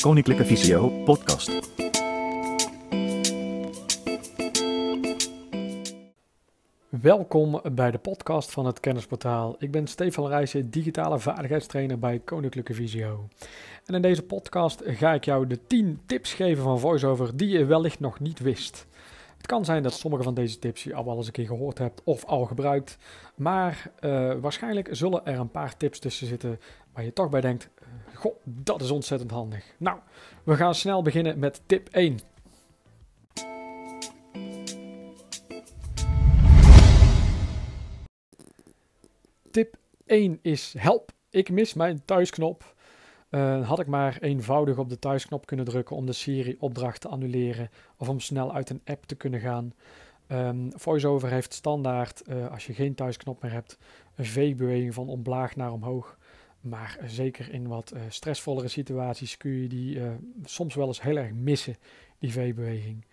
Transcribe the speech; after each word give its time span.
Koninklijke 0.00 0.44
Visio 0.44 0.88
podcast. 0.88 1.60
Welkom 6.88 7.60
bij 7.72 7.90
de 7.90 7.98
podcast 7.98 8.50
van 8.50 8.66
het 8.66 8.80
Kennisportaal. 8.80 9.56
Ik 9.58 9.70
ben 9.70 9.86
Stefan 9.86 10.28
Rijssen, 10.28 10.70
digitale 10.70 11.18
vaardigheidstrainer 11.18 11.98
bij 11.98 12.18
Koninklijke 12.18 12.74
Visio. 12.74 13.28
En 13.86 13.94
in 13.94 14.02
deze 14.02 14.22
podcast 14.22 14.82
ga 14.84 15.12
ik 15.12 15.24
jou 15.24 15.46
de 15.46 15.66
10 15.66 16.00
tips 16.06 16.34
geven 16.34 16.62
van 16.62 16.80
VoiceOver 16.80 17.36
die 17.36 17.48
je 17.48 17.64
wellicht 17.64 18.00
nog 18.00 18.20
niet 18.20 18.38
wist. 18.38 18.86
Het 19.36 19.46
kan 19.46 19.64
zijn 19.64 19.82
dat 19.82 19.92
sommige 19.92 20.22
van 20.22 20.34
deze 20.34 20.58
tips 20.58 20.84
je 20.84 20.94
al 20.94 21.04
wel 21.04 21.16
eens 21.16 21.26
een 21.26 21.32
keer 21.32 21.46
gehoord 21.46 21.78
hebt 21.78 22.00
of 22.04 22.24
al 22.24 22.44
gebruikt. 22.44 22.98
Maar 23.34 23.90
uh, 24.00 24.32
waarschijnlijk 24.40 24.88
zullen 24.90 25.26
er 25.26 25.38
een 25.38 25.50
paar 25.50 25.76
tips 25.76 25.98
tussen 25.98 26.26
zitten 26.26 26.60
je 27.04 27.12
toch 27.12 27.28
bij 27.28 27.40
denkt: 27.40 27.68
uh, 27.82 28.16
Goh, 28.16 28.36
dat 28.44 28.82
is 28.82 28.90
ontzettend 28.90 29.30
handig. 29.30 29.74
Nou, 29.78 29.98
we 30.44 30.56
gaan 30.56 30.74
snel 30.74 31.02
beginnen 31.02 31.38
met 31.38 31.62
tip 31.66 31.88
1. 31.88 32.18
Tip 39.50 39.76
1 40.06 40.38
is 40.42 40.74
help, 40.78 41.12
ik 41.30 41.50
mis 41.50 41.74
mijn 41.74 42.04
thuisknop. 42.04 42.74
Uh, 43.30 43.68
had 43.68 43.78
ik 43.78 43.86
maar 43.86 44.18
eenvoudig 44.20 44.78
op 44.78 44.88
de 44.88 44.98
thuisknop 44.98 45.46
kunnen 45.46 45.64
drukken 45.64 45.96
om 45.96 46.06
de 46.06 46.12
Siri-opdracht 46.12 47.00
te 47.00 47.08
annuleren 47.08 47.70
of 47.96 48.08
om 48.08 48.20
snel 48.20 48.54
uit 48.54 48.70
een 48.70 48.80
app 48.84 49.06
te 49.06 49.14
kunnen 49.14 49.40
gaan. 49.40 49.72
Um, 50.32 50.70
VoiceOver 50.74 51.30
heeft 51.30 51.54
standaard, 51.54 52.22
uh, 52.28 52.50
als 52.50 52.66
je 52.66 52.72
geen 52.72 52.94
thuisknop 52.94 53.42
meer 53.42 53.52
hebt, 53.52 53.78
een 54.14 54.24
V-beweging 54.24 54.94
van 54.94 55.08
omlaag 55.08 55.56
naar 55.56 55.72
omhoog. 55.72 56.18
Maar 56.60 56.98
zeker 57.06 57.52
in 57.52 57.68
wat 57.68 57.92
stressvollere 58.08 58.68
situaties 58.68 59.36
kun 59.36 59.50
je 59.50 59.68
die 59.68 60.00
soms 60.44 60.74
wel 60.74 60.86
eens 60.86 61.02
heel 61.02 61.16
erg 61.16 61.32
missen, 61.32 61.76
die 62.18 62.32
V-beweging. 62.32 63.04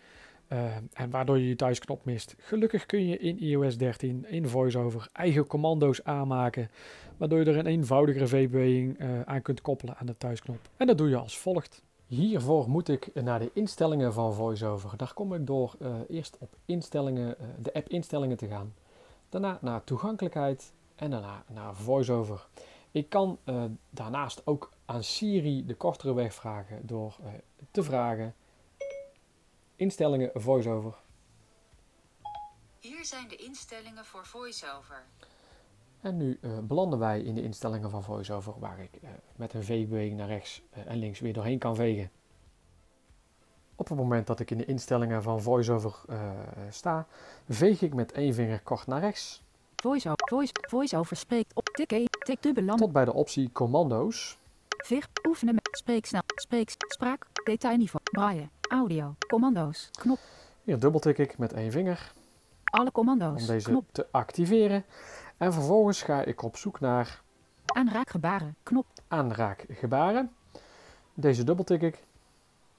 en 0.94 1.10
waardoor 1.10 1.38
je 1.40 1.48
je 1.48 1.56
thuisknop 1.56 2.06
mist. 2.06 2.36
Gelukkig 2.38 2.86
kun 2.86 3.08
je 3.08 3.18
in 3.18 3.40
iOS 3.40 3.78
13 3.78 4.26
in 4.30 4.48
VoiceOver 4.48 5.10
eigen 5.14 5.48
commando's 5.48 6.04
aanmaken 6.04 6.70
waardoor 7.18 7.40
je 7.40 7.46
er 7.46 7.58
een 7.58 7.66
eenvoudigere 7.66 8.28
V-beweging 8.28 9.00
aan 9.26 9.42
kunt 9.42 9.62
koppelen 9.62 9.98
aan 9.98 10.06
de 10.06 10.18
thuisknop. 10.18 10.60
En 10.78 10.88
dat 10.88 10.98
doe 10.98 11.10
je 11.10 11.18
als 11.18 11.38
volgt. 11.38 11.84
Hiervoor 12.08 12.70
moet 12.70 12.90
ik 12.90 13.10
naar 13.14 13.40
de 13.40 13.52
instellingen 13.54 14.14
van 14.14 14.34
VoiceOver. 14.34 14.98
Daar 14.98 15.14
kom 15.14 15.34
ik 15.34 15.48
door 15.48 15.76
eerst 16.10 16.38
op 16.40 16.56
instellingen, 16.66 17.36
de 17.62 17.74
app 17.74 17.90
instellingen 17.90 18.38
te 18.38 18.48
gaan. 18.48 18.74
Daarna 19.30 19.58
naar 19.62 19.84
toegankelijkheid 19.84 20.74
en 20.96 21.12
daarna 21.12 21.44
naar 21.54 21.76
VoiceOver. 21.76 22.48
Ik 22.98 23.10
kan 23.10 23.40
daarnaast 23.90 24.48
ook 24.48 24.72
aan 24.86 25.04
Siri 25.04 25.66
de 25.66 25.76
kortere 25.76 26.14
weg 26.14 26.34
vragen 26.34 26.88
door 26.88 27.16
te 27.72 27.84
vragen 27.84 28.36
instellingen 29.76 30.32
VoiceOver. 30.34 30.96
Hier 32.80 33.06
zijn 33.06 33.28
de 33.28 33.36
instellingen 33.36 34.06
voor 34.06 34.26
VoiceOver. 34.26 35.04
En 36.02 36.18
nu 36.18 36.38
uh, 36.42 36.58
belanden 36.60 37.00
wij 37.00 37.22
in 37.22 37.36
de 37.36 37.44
instellingen 37.44 37.90
van 37.90 38.04
VoiceOver, 38.04 38.60
waar 38.60 38.80
ik 38.80 39.00
met 39.36 39.54
een 39.54 39.64
veegbeweging 39.64 40.18
naar 40.18 40.28
rechts 40.28 40.62
en 40.70 40.98
links 40.98 41.20
weer 41.20 41.34
doorheen 41.34 41.60
kan 41.60 41.76
vegen. 41.76 42.12
Op 43.76 43.88
het 43.88 43.98
moment 43.98 44.28
dat 44.28 44.40
ik 44.40 44.52
in 44.52 44.58
de 44.58 44.66
instellingen 44.66 45.24
van 45.24 45.42
VoiceOver 45.42 45.96
sta, 46.70 47.08
veeg 47.50 47.82
ik 47.82 47.94
met 47.94 48.12
één 48.12 48.34
vinger 48.34 48.62
kort 48.62 48.88
naar 48.88 49.00
rechts. 49.00 49.46
VoiceOver, 49.82 50.28
voice, 50.30 50.52
voice 50.62 51.16
spreekt 51.16 51.54
op 51.56 51.66
tik 51.66 51.92
1, 51.92 52.06
tik 52.26 52.42
dubbel 52.42 52.76
Tot 52.76 52.92
bij 52.92 53.06
de 53.06 53.14
optie 53.14 53.52
commando's. 53.52 54.38
Veeg, 54.68 55.08
oefenen 55.28 55.54
met 55.54 55.68
spreek 55.72 56.06
snel, 56.06 56.22
spreek, 56.26 56.74
spraak, 56.78 57.26
detailniveau, 57.44 58.04
braille, 58.12 58.50
audio, 58.70 59.16
commando's, 59.28 59.90
knop. 59.92 60.20
Hier 60.64 60.80
dubbeltik 60.80 61.18
ik 61.18 61.38
met 61.38 61.54
één 61.54 61.72
vinger. 61.72 62.14
Alle 62.64 62.92
commando's, 62.92 63.42
Om 63.42 63.48
deze 63.48 63.70
knop. 63.70 63.86
te 63.92 64.08
activeren. 64.12 64.86
En 65.38 65.54
vervolgens 65.54 66.02
ga 66.02 66.24
ik 66.24 66.42
op 66.42 66.58
zoek 66.58 66.80
naar 66.80 67.22
aanraakgebaren, 67.66 68.56
knop. 68.64 68.86
Aanraakgebaren. 69.08 70.32
Deze 71.14 71.44
dubbeltik 71.44 71.82
ik. 71.82 72.04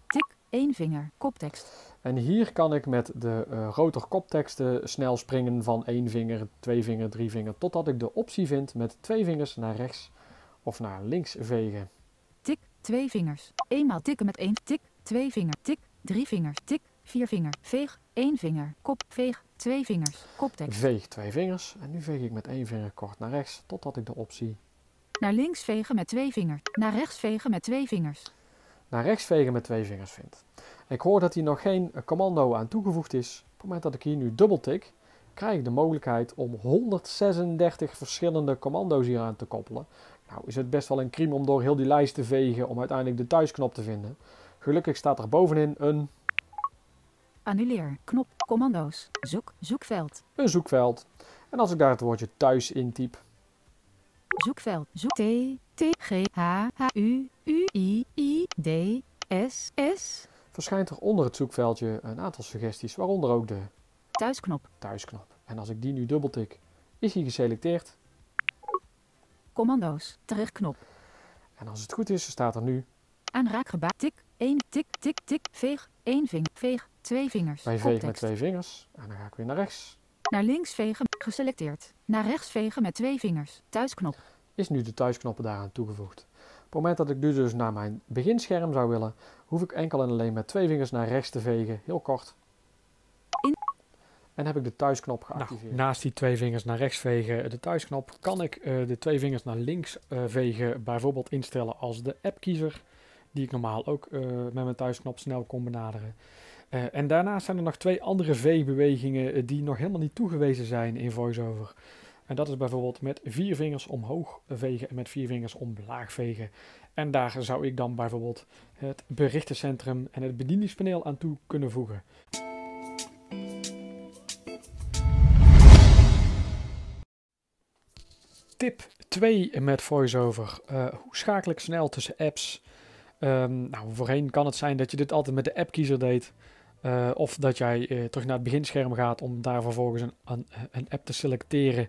Tik, 0.07 0.27
één 0.51 0.75
vinger, 0.75 1.11
koptekst. 1.19 1.97
En 2.09 2.17
hier 2.17 2.53
kan 2.53 2.75
ik 2.75 2.87
met 2.87 3.11
de 3.15 3.47
uh, 3.51 3.69
rotor 3.73 4.07
kopteksten 4.07 4.89
snel 4.89 5.17
springen 5.17 5.63
van 5.63 5.87
één 5.87 6.11
vinger, 6.11 6.49
twee 6.61 6.85
vinger, 6.85 7.11
drie 7.11 7.31
vinger, 7.31 7.55
totdat 7.59 7.89
ik 7.89 8.01
de 8.01 8.15
optie 8.15 8.47
vind 8.47 8.75
met 8.75 8.97
twee 9.01 9.25
vingers 9.25 9.57
naar 9.57 9.77
rechts 9.77 10.11
of 10.63 10.81
naar 10.81 11.03
links 11.03 11.37
vegen. 11.41 11.91
Tik, 12.41 12.59
twee 12.81 13.11
vingers. 13.11 13.53
Eenmaal 13.69 14.01
tikken 14.01 14.27
met 14.27 14.37
één, 14.37 14.55
tik, 14.65 14.81
twee 15.03 15.33
vinger, 15.33 15.55
tik, 15.63 15.79
drie 16.01 16.27
vingers, 16.27 16.57
tik, 16.65 16.81
vier 17.03 17.27
vinger, 17.27 17.55
veeg, 17.61 18.01
één 18.13 18.37
vinger, 18.37 18.75
kop, 18.83 19.03
veeg, 19.09 19.45
twee 19.57 19.85
vingers, 19.85 20.25
koptekst. 20.37 20.79
Veeg 20.79 21.07
twee 21.07 21.33
vingers 21.33 21.77
en 21.81 21.91
nu 21.91 22.03
veeg 22.03 22.21
ik 22.21 22.33
met 22.33 22.47
één 22.47 22.67
vinger 22.67 22.91
kort 22.91 23.19
naar 23.19 23.31
rechts 23.31 23.63
totdat 23.67 23.97
ik 23.97 24.07
de 24.07 24.15
optie 24.15 24.57
naar 25.21 25.33
links 25.33 25.63
vegen 25.63 25.95
met 25.95 26.07
twee 26.07 26.33
vingers, 26.33 26.61
naar 26.73 26.95
rechts 26.95 27.19
vegen 27.19 27.51
met 27.51 27.63
twee 27.63 27.87
vingers. 27.87 28.23
Naar 28.89 29.05
rechts 29.05 29.25
vegen 29.25 29.53
met 29.53 29.65
twee 29.65 29.85
vingers 29.85 30.11
vind. 30.11 30.45
Ik 30.89 31.01
hoor 31.01 31.21
dat 31.21 31.35
hier 31.35 31.43
nog 31.43 31.63
geen 31.63 31.93
commando 32.05 32.55
aan 32.55 32.69
toegevoegd 32.69 33.15
is. 33.15 33.45
Op 33.45 33.53
het 33.55 33.63
moment 33.63 33.83
dat 33.83 33.95
ik 33.95 34.03
hier 34.03 34.17
nu 34.17 34.35
dubbeltik, 34.35 34.93
krijg 35.35 35.59
ik 35.59 35.65
de 35.65 35.71
mogelijkheid 35.71 36.35
om 36.35 36.55
136 36.61 37.97
verschillende 37.97 38.59
commando's 38.59 39.07
hier 39.07 39.21
aan 39.21 39.37
te 39.37 39.45
koppelen. 39.45 39.87
Nou 40.29 40.43
is 40.47 40.57
het 40.57 40.71
best 40.71 40.89
wel 40.89 41.01
een 41.01 41.11
crime 41.11 41.35
om 41.35 41.47
door 41.47 41.63
heel 41.63 41.77
die 41.77 41.87
lijst 41.87 42.15
te 42.15 42.25
vegen 42.25 42.69
om 42.69 42.79
uiteindelijk 42.79 43.17
de 43.17 43.27
thuisknop 43.27 43.75
te 43.75 43.83
vinden. 43.83 44.17
Gelukkig 44.59 44.97
staat 44.97 45.19
er 45.19 45.29
bovenin 45.29 45.75
een 45.79 46.09
Annuleer, 47.43 47.99
knop, 48.05 48.27
commando's, 48.47 49.11
zoek, 49.21 49.53
zoekveld. 49.61 50.23
Een 50.35 50.49
zoekveld. 50.49 51.07
En 51.49 51.59
als 51.59 51.71
ik 51.71 51.79
daar 51.79 51.91
het 51.91 52.01
woordje 52.01 52.29
thuis 52.37 52.73
intyp. 52.73 53.23
Zoekveld, 54.29 54.87
zoek. 54.93 55.11
T, 55.11 55.23
T, 55.75 55.83
G, 55.99 56.11
H, 56.33 56.67
H, 56.75 56.87
U, 56.95 57.29
U, 57.45 57.67
I, 57.73 58.05
I, 58.15 58.47
D, 58.63 58.69
S, 59.29 59.71
S. 59.95 60.29
Verschijnt 60.59 60.91
er 60.91 60.97
onder 60.97 61.25
het 61.25 61.37
zoekveldje 61.37 61.99
een 62.03 62.21
aantal 62.21 62.45
suggesties, 62.45 62.97
waaronder 62.97 63.31
ook 63.31 63.49
de 63.49 63.61
thuisknop. 64.11 64.69
thuisknop. 64.79 65.27
En 65.45 65.59
als 65.59 65.69
ik 65.69 65.83
die 65.83 65.93
nu 65.93 66.07
dubbeltik, 66.07 66.59
is 66.99 67.15
hij 67.15 67.23
geselecteerd. 67.23 67.97
Commando's, 69.53 70.19
terugknop. 70.25 70.77
En 71.55 71.69
als 71.69 71.81
het 71.81 71.93
goed 71.93 72.11
is, 72.11 72.31
staat 72.31 72.57
er 72.57 72.63
nu 72.63 72.85
aanraakgebaar, 73.33 73.93
tik, 73.97 74.13
1, 74.37 74.65
tik, 74.69 74.87
tik, 75.01 75.21
tik, 75.25 75.49
veeg, 75.51 75.89
1 76.03 76.27
vinger, 76.27 76.51
veeg, 76.55 76.89
twee 77.01 77.31
vingers. 77.31 77.63
Wij 77.63 77.79
vegen 77.79 78.07
met 78.07 78.17
twee 78.17 78.37
vingers 78.37 78.89
en 78.95 79.09
dan 79.09 79.17
ga 79.17 79.27
ik 79.27 79.35
weer 79.35 79.47
naar 79.47 79.57
rechts. 79.57 79.99
Naar 80.31 80.43
links 80.43 80.75
vegen, 80.75 81.07
geselecteerd. 81.19 81.93
Naar 82.05 82.27
rechts 82.27 82.51
vegen 82.51 82.83
met 82.83 82.95
twee 82.95 83.19
vingers, 83.19 83.63
thuisknop. 83.69 84.17
Is 84.55 84.69
nu 84.69 84.83
de 84.83 84.95
thuisknop 84.95 85.43
daaraan 85.43 85.73
toegevoegd. 85.73 86.27
Op 86.69 86.75
het 86.75 86.83
moment 86.83 86.97
dat 86.97 87.11
ik 87.11 87.17
nu 87.17 87.35
dus 87.35 87.55
naar 87.55 87.73
mijn 87.73 88.03
beginscherm 88.07 88.73
zou 88.73 88.89
willen, 88.89 89.15
hoef 89.49 89.63
ik 89.63 89.73
enkel 89.73 90.03
en 90.03 90.09
alleen 90.09 90.33
met 90.33 90.47
twee 90.47 90.69
vingers 90.69 90.91
naar 90.91 91.09
rechts 91.09 91.31
te 91.31 91.41
vegen, 91.41 91.81
heel 91.85 92.01
kort. 92.01 92.35
In. 93.41 93.55
En 94.35 94.47
heb 94.47 94.57
ik 94.57 94.65
de 94.65 94.77
thuisknop 94.77 95.25
geactiveerd. 95.25 95.63
Nou, 95.63 95.75
naast 95.75 96.03
die 96.03 96.13
twee 96.13 96.37
vingers 96.37 96.65
naar 96.65 96.77
rechts 96.77 96.99
vegen, 96.99 97.51
de 97.51 97.61
thuisknop, 97.61 98.17
kan 98.21 98.43
ik 98.43 98.57
uh, 98.57 98.87
de 98.87 98.99
twee 98.99 99.19
vingers 99.19 99.45
naar 99.45 99.57
links 99.57 99.99
uh, 100.09 100.23
vegen 100.27 100.83
bijvoorbeeld 100.83 101.33
instellen 101.33 101.79
als 101.79 102.03
de 102.03 102.17
appkiezer, 102.23 102.83
die 103.31 103.45
ik 103.45 103.51
normaal 103.51 103.87
ook 103.87 104.07
uh, 104.11 104.21
met 104.43 104.65
mijn 104.65 104.75
thuisknop 104.75 105.19
snel 105.19 105.45
kon 105.45 105.65
benaderen. 105.65 106.15
Uh, 106.71 106.95
en 106.95 107.07
daarnaast 107.07 107.45
zijn 107.45 107.57
er 107.57 107.63
nog 107.63 107.77
twee 107.77 108.03
andere 108.03 108.35
V-bewegingen 108.35 109.47
die 109.47 109.63
nog 109.63 109.77
helemaal 109.77 110.01
niet 110.01 110.15
toegewezen 110.15 110.65
zijn 110.65 110.97
in 110.97 111.13
VoiceOver. 111.13 111.75
En 112.27 112.37
dat 112.37 112.49
is 112.49 112.57
bijvoorbeeld 112.57 113.01
met 113.01 113.21
vier 113.25 113.57
vingers 113.57 113.87
omhoog 113.87 114.41
vegen 114.49 114.89
en 114.89 114.95
met 114.95 115.09
vier 115.09 115.27
vingers 115.27 115.55
omlaag 115.55 116.13
vegen. 116.13 116.51
En 116.99 117.11
daar 117.11 117.35
zou 117.39 117.67
ik 117.67 117.77
dan 117.77 117.95
bijvoorbeeld 117.95 118.47
het 118.73 119.05
berichtencentrum 119.07 120.09
en 120.11 120.23
het 120.23 120.37
bedieningspaneel 120.37 121.05
aan 121.05 121.19
toe 121.19 121.37
kunnen 121.47 121.71
voegen. 121.71 122.03
Tip 128.57 128.87
2 129.09 129.61
met 129.61 129.83
VoiceOver. 129.83 130.59
Uh, 130.71 130.89
hoe 130.89 131.17
schakel 131.17 131.53
ik 131.53 131.61
snel 131.61 131.89
tussen 131.89 132.15
apps? 132.17 132.63
Um, 133.21 133.71
nou, 133.71 133.95
voorheen 133.95 134.31
kan 134.31 134.47
het 134.47 134.55
zijn 134.55 134.77
dat 134.77 134.91
je 134.91 134.97
dit 134.97 135.13
altijd 135.13 135.35
met 135.35 135.45
de 135.45 135.55
appkiezer 135.55 135.99
deed. 135.99 136.33
Uh, 136.83 137.11
of 137.15 137.37
dat 137.37 137.59
jij 137.59 137.79
uh, 137.79 138.05
terug 138.05 138.27
naar 138.27 138.37
het 138.37 138.45
beginscherm 138.45 138.95
gaat 138.95 139.23
om 139.23 139.43
daar 139.43 139.63
vervolgens 139.63 140.03
een, 140.03 140.47
een 140.71 140.87
app 140.89 141.05
te 141.05 141.13
selecteren 141.13 141.89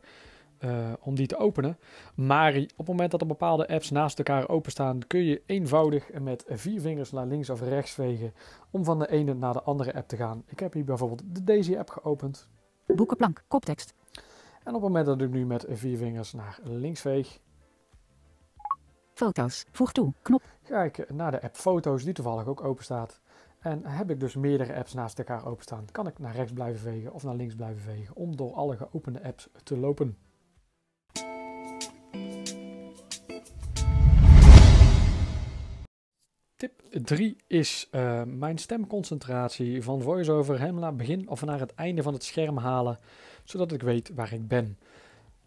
uh, 0.60 0.94
om 1.00 1.16
die 1.16 1.28
te 1.28 1.38
openen. 1.38 1.78
Maar 2.16 2.56
op 2.56 2.78
het 2.78 2.88
moment 2.88 3.12
dat 3.12 3.22
er 3.22 3.28
bepaalde 3.28 3.68
apps 3.68 3.90
naast 3.90 4.18
elkaar 4.18 4.50
openstaan, 4.50 5.00
kun 5.08 5.24
je 5.24 5.42
eenvoudig 5.46 6.10
met 6.22 6.46
vier 6.48 6.82
vingers 6.82 7.12
naar 7.12 7.26
links 7.26 7.50
of 7.50 7.62
rechts 7.62 7.92
vegen 7.92 8.34
om 8.70 8.84
van 8.84 9.00
de 9.00 9.12
ene 9.12 9.34
naar 9.34 9.54
de 9.54 9.62
andere 9.62 9.94
app 9.94 10.08
te 10.08 10.16
gaan. 10.16 10.44
Ik 10.46 10.60
heb 10.60 10.74
hier 10.74 10.86
bijvoorbeeld 10.86 11.24
de 11.36 11.44
Daisy 11.44 11.78
app 11.78 11.90
geopend. 11.90 12.50
Boekenplank, 12.86 13.44
koptekst. 13.48 13.94
En 14.64 14.76
op 14.76 14.82
het 14.82 14.82
moment 14.82 15.06
dat 15.06 15.22
ik 15.22 15.30
nu 15.30 15.46
met 15.46 15.66
vier 15.70 15.98
vingers 15.98 16.34
naar 16.34 16.60
links 16.64 17.02
veeg, 17.02 17.40
Foto's. 19.14 19.66
Voeg 19.72 19.92
toe. 19.92 20.14
Knop. 20.22 20.44
Ga 20.64 20.84
ik 20.84 21.12
naar 21.12 21.32
de 21.32 21.42
app 21.42 21.56
Foto's, 21.56 22.04
die 22.04 22.14
toevallig 22.14 22.48
ook 22.48 22.64
open 22.64 22.84
staat. 22.84 23.22
En 23.60 23.86
heb 23.86 24.10
ik 24.10 24.20
dus 24.20 24.36
meerdere 24.36 24.76
apps 24.76 24.94
naast 24.94 25.20
elkaar 25.20 25.46
openstaan, 25.46 25.86
kan 25.92 26.08
ik 26.08 26.20
naar 26.20 26.36
rechts 26.36 26.54
blijven 26.54 26.80
vegen 26.80 27.14
of 27.14 27.24
naar 27.24 27.36
links 27.36 27.56
blijven 27.56 27.82
vegen 27.82 28.16
om 28.16 28.36
door 28.36 28.54
alle 28.54 28.78
geopende 28.78 29.24
apps 29.24 29.50
te 29.64 29.78
lopen. 29.78 30.18
Tip 36.56 36.82
3 37.04 37.36
is 37.48 37.88
uh, 37.92 38.24
mijn 38.24 38.58
stemconcentratie 38.58 39.84
van 39.84 40.02
VoiceOver 40.02 40.60
hem 40.60 40.80
naar 40.80 40.96
begin 40.96 41.30
of 41.30 41.46
naar 41.46 41.60
het 41.60 41.74
einde 41.74 42.04
van 42.04 42.14
het 42.14 42.24
scherm 42.24 42.58
halen, 42.58 43.00
zodat 43.44 43.72
ik 43.72 43.82
weet 43.82 44.12
waar 44.16 44.34
ik 44.34 44.48
ben. 44.48 44.78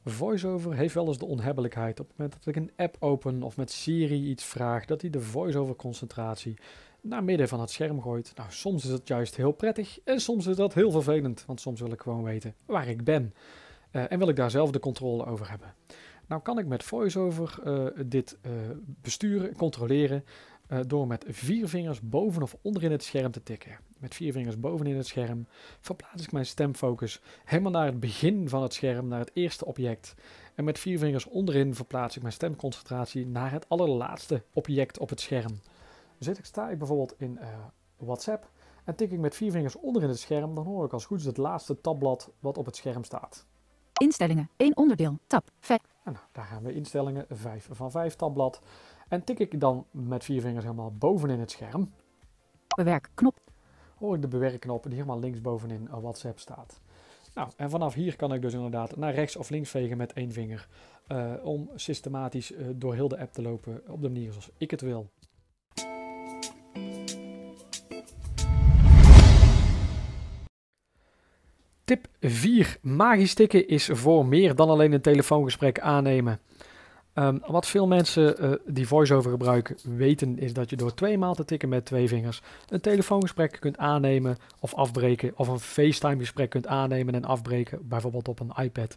VoiceOver 0.05 0.75
heeft 0.75 0.95
wel 0.95 1.07
eens 1.07 1.19
de 1.19 1.25
onhebbelijkheid 1.25 2.01
op 2.01 2.09
het 2.09 2.19
moment 2.19 2.37
dat 2.39 2.55
ik 2.55 2.63
een 2.63 2.71
app 2.77 2.97
open 2.99 3.43
of 3.43 3.57
met 3.57 3.71
Siri 3.71 4.31
iets 4.31 4.45
vraag, 4.45 4.85
dat 4.85 5.01
hij 5.01 5.11
de 5.11 5.21
VoiceOver 5.21 5.77
concentratie 5.77 6.59
naar 7.01 7.25
midden 7.25 7.49
van 7.49 7.61
het 7.61 7.71
scherm 7.71 8.03
gooit. 8.03 8.33
Nou, 8.37 8.51
soms 8.53 8.85
is 8.85 8.91
het 8.91 9.09
juist 9.09 9.37
heel 9.37 9.53
prettig 9.53 9.99
en 10.05 10.21
soms 10.21 10.47
is 10.47 10.57
dat 10.57 10.75
heel 10.75 10.91
vervelend, 10.91 11.45
want 11.47 11.61
soms 11.61 11.81
wil 11.81 11.93
ik 11.93 12.01
gewoon 12.01 12.23
weten 12.23 12.55
waar 12.67 12.89
ik 12.89 13.05
ben 13.05 13.35
uh, 13.93 14.13
en 14.13 14.19
wil 14.19 14.29
ik 14.29 14.37
daar 14.37 14.51
zelf 14.51 14.71
de 14.71 14.79
controle 14.79 15.27
over 15.27 15.51
hebben. 15.51 15.75
Nou 16.33 16.45
kan 16.45 16.59
ik 16.59 16.67
met 16.67 16.83
VoiceOver 16.83 17.59
uh, 17.65 17.87
dit 18.07 18.39
uh, 18.47 18.53
besturen, 18.85 19.57
controleren, 19.57 20.25
door 20.87 21.07
met 21.07 21.25
vier 21.29 21.69
vingers 21.69 22.01
boven 22.01 22.43
of 22.43 22.57
onderin 22.63 22.91
het 22.91 23.03
scherm 23.03 23.33
te 23.33 23.43
tikken. 23.43 23.79
Met 23.99 24.15
vier 24.15 24.33
vingers 24.33 24.61
bovenin 24.61 24.97
het 24.97 25.07
scherm 25.07 25.47
verplaats 25.81 26.23
ik 26.23 26.33
mijn 26.33 26.47
stemfocus 26.47 27.21
helemaal 27.45 27.71
naar 27.71 27.87
het 27.87 28.01
begin 28.01 28.49
van 28.49 28.63
het 28.63 28.75
scherm, 28.75 29.09
naar 29.09 29.19
het 29.19 29.31
eerste 29.35 29.65
object. 29.65 30.15
En 30.55 30.65
met 30.65 30.79
vier 30.79 30.99
vingers 30.99 31.27
onderin 31.27 31.75
verplaats 31.75 32.17
ik 32.17 32.23
mijn 32.23 32.35
stemconcentratie 32.35 33.27
naar 33.27 33.53
het 33.53 33.69
allerlaatste 33.69 34.43
object 34.53 34.99
op 34.99 35.09
het 35.09 35.21
scherm. 35.21 35.61
Zit 36.19 36.39
ik, 36.39 36.45
sta 36.45 36.71
ik 36.71 36.79
bijvoorbeeld 36.79 37.15
in 37.19 37.39
WhatsApp 37.97 38.51
en 38.85 38.95
tik 38.95 39.13
ik 39.13 39.19
met 39.19 39.35
vier 39.35 39.51
vingers 39.51 39.77
onderin 39.77 40.09
het 40.09 40.19
scherm, 40.19 40.55
dan 40.55 40.65
hoor 40.65 40.85
ik 40.85 40.93
als 40.93 41.05
goed 41.05 41.19
is 41.19 41.25
het 41.25 41.37
laatste 41.37 41.81
tabblad 41.81 42.31
wat 42.39 42.59
op 42.59 42.67
het 42.67 42.77
scherm 42.77 43.05
staat. 43.05 43.47
Instellingen, 43.93 44.51
één 44.57 44.77
onderdeel, 44.77 45.19
tab, 45.27 45.51
5. 45.61 45.92
En 46.05 46.13
nou, 46.13 46.25
daar 46.33 46.45
gaan 46.45 46.63
we 46.63 46.75
instellingen, 46.75 47.27
5 47.29 47.69
van 47.71 47.91
5 47.91 48.15
tabblad. 48.15 48.61
En 49.09 49.25
tik 49.25 49.39
ik 49.39 49.61
dan 49.61 49.87
met 49.91 50.25
vier 50.25 50.41
vingers 50.41 50.65
helemaal 50.65 50.93
bovenin 50.93 51.41
het 51.41 51.51
scherm. 51.51 51.93
Bewerk, 52.77 53.11
knop. 53.15 53.41
Hoor 53.97 54.15
ik 54.15 54.23
de 54.23 54.29
bewerkknop 54.29 54.83
die 54.83 54.93
helemaal 54.93 55.19
links 55.19 55.41
bovenin 55.41 55.89
WhatsApp 55.91 56.39
staat. 56.39 56.81
Nou, 57.35 57.51
en 57.57 57.71
vanaf 57.71 57.95
hier 57.95 58.17
kan 58.17 58.33
ik 58.33 58.43
dus 58.43 58.53
inderdaad 58.53 58.97
naar 58.97 59.15
rechts 59.15 59.37
of 59.37 59.51
links 59.51 59.71
vegen 59.71 59.97
met 59.97 60.13
één 60.13 60.33
vinger. 60.33 60.69
Uh, 61.09 61.33
om 61.43 61.71
systematisch 61.75 62.53
uh, 62.53 62.67
door 62.75 62.95
heel 62.95 63.09
de 63.09 63.19
app 63.19 63.33
te 63.33 63.43
lopen 63.43 63.83
op 63.89 64.03
de 64.03 64.09
manier 64.09 64.31
zoals 64.31 64.51
ik 64.57 64.71
het 64.71 64.81
wil. 64.81 65.11
Tip 71.85 72.07
4. 72.21 72.77
Magisch 72.81 73.35
tikken 73.35 73.69
is 73.69 73.89
voor 73.93 74.27
meer 74.27 74.55
dan 74.55 74.69
alleen 74.69 74.93
een 74.93 75.01
telefoongesprek 75.01 75.81
aannemen. 75.81 76.41
Um, 77.15 77.43
wat 77.47 77.67
veel 77.67 77.87
mensen 77.87 78.45
uh, 78.45 78.53
die 78.67 78.87
voiceover 78.87 79.31
gebruiken 79.31 79.77
weten 79.97 80.39
is 80.39 80.53
dat 80.53 80.71
je 80.71 80.77
door 80.77 80.95
twee 80.95 81.19
maal 81.19 81.35
te 81.35 81.45
tikken 81.45 81.69
met 81.69 81.85
twee 81.85 82.09
vingers 82.09 82.43
een 82.69 82.81
telefoongesprek 82.81 83.57
kunt 83.61 83.79
aannemen 83.79 84.37
of 84.61 84.75
afbreken 84.75 85.33
of 85.37 85.49
een 85.49 85.59
FaceTime 85.59 86.19
gesprek 86.19 86.51
kunt 86.51 86.67
aannemen 86.67 87.15
en 87.15 87.25
afbreken, 87.25 87.89
bijvoorbeeld 87.89 88.29
op 88.29 88.41
een 88.41 88.65
iPad. 88.65 88.97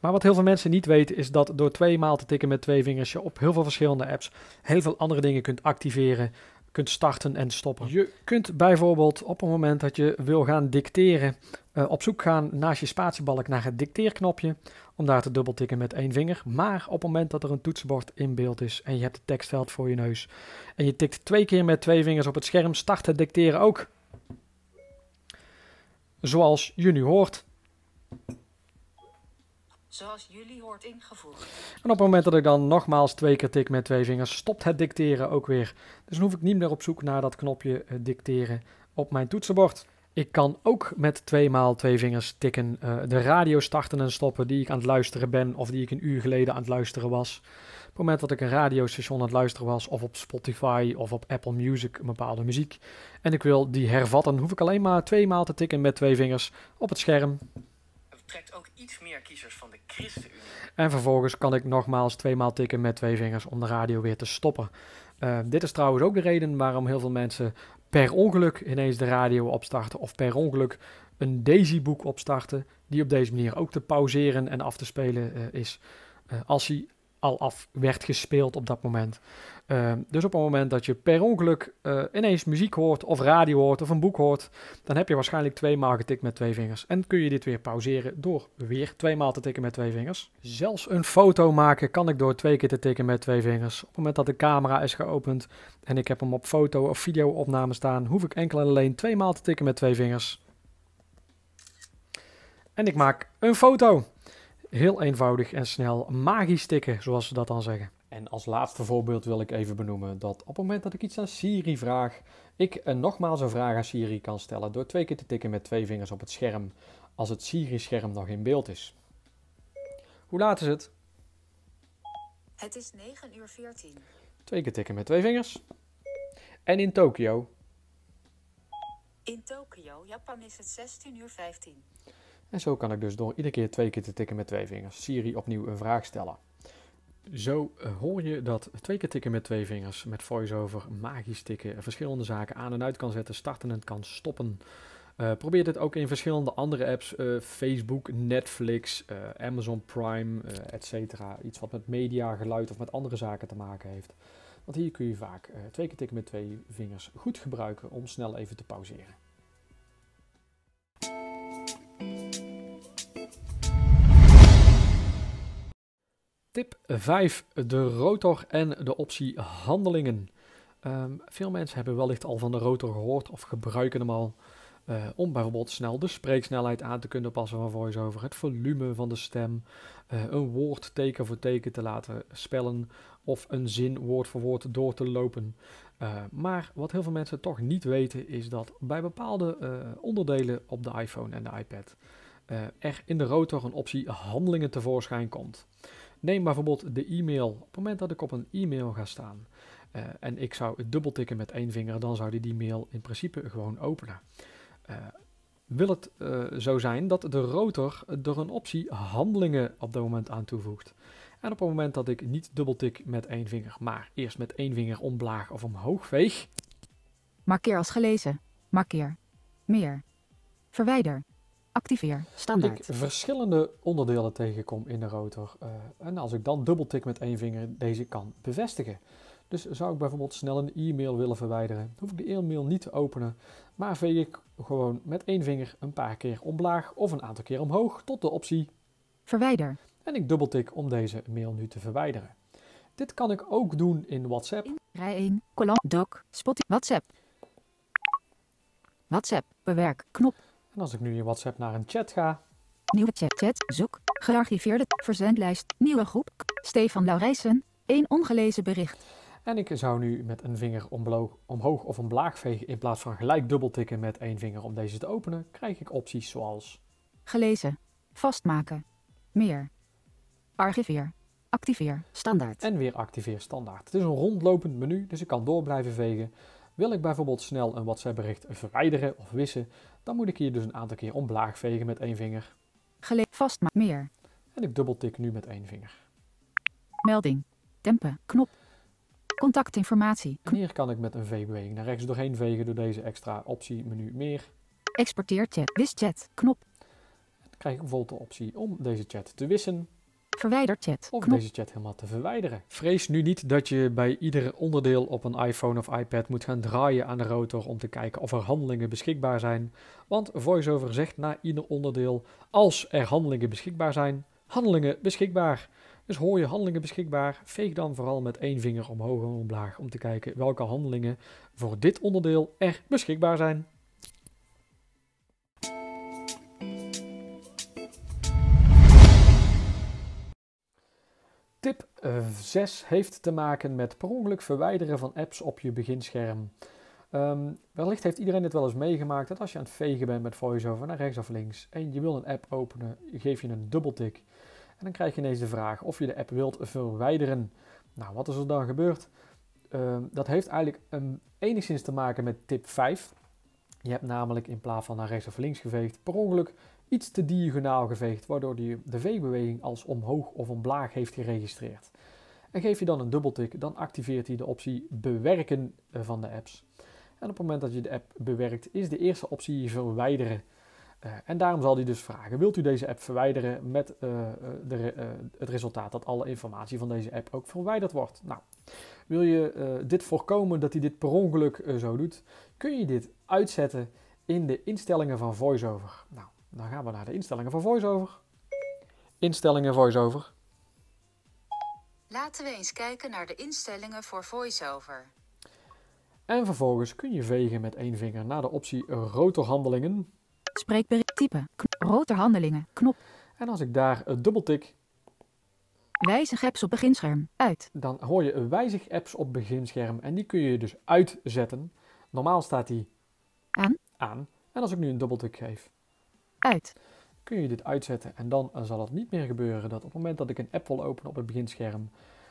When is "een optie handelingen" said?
193.64-194.70, 208.38-209.74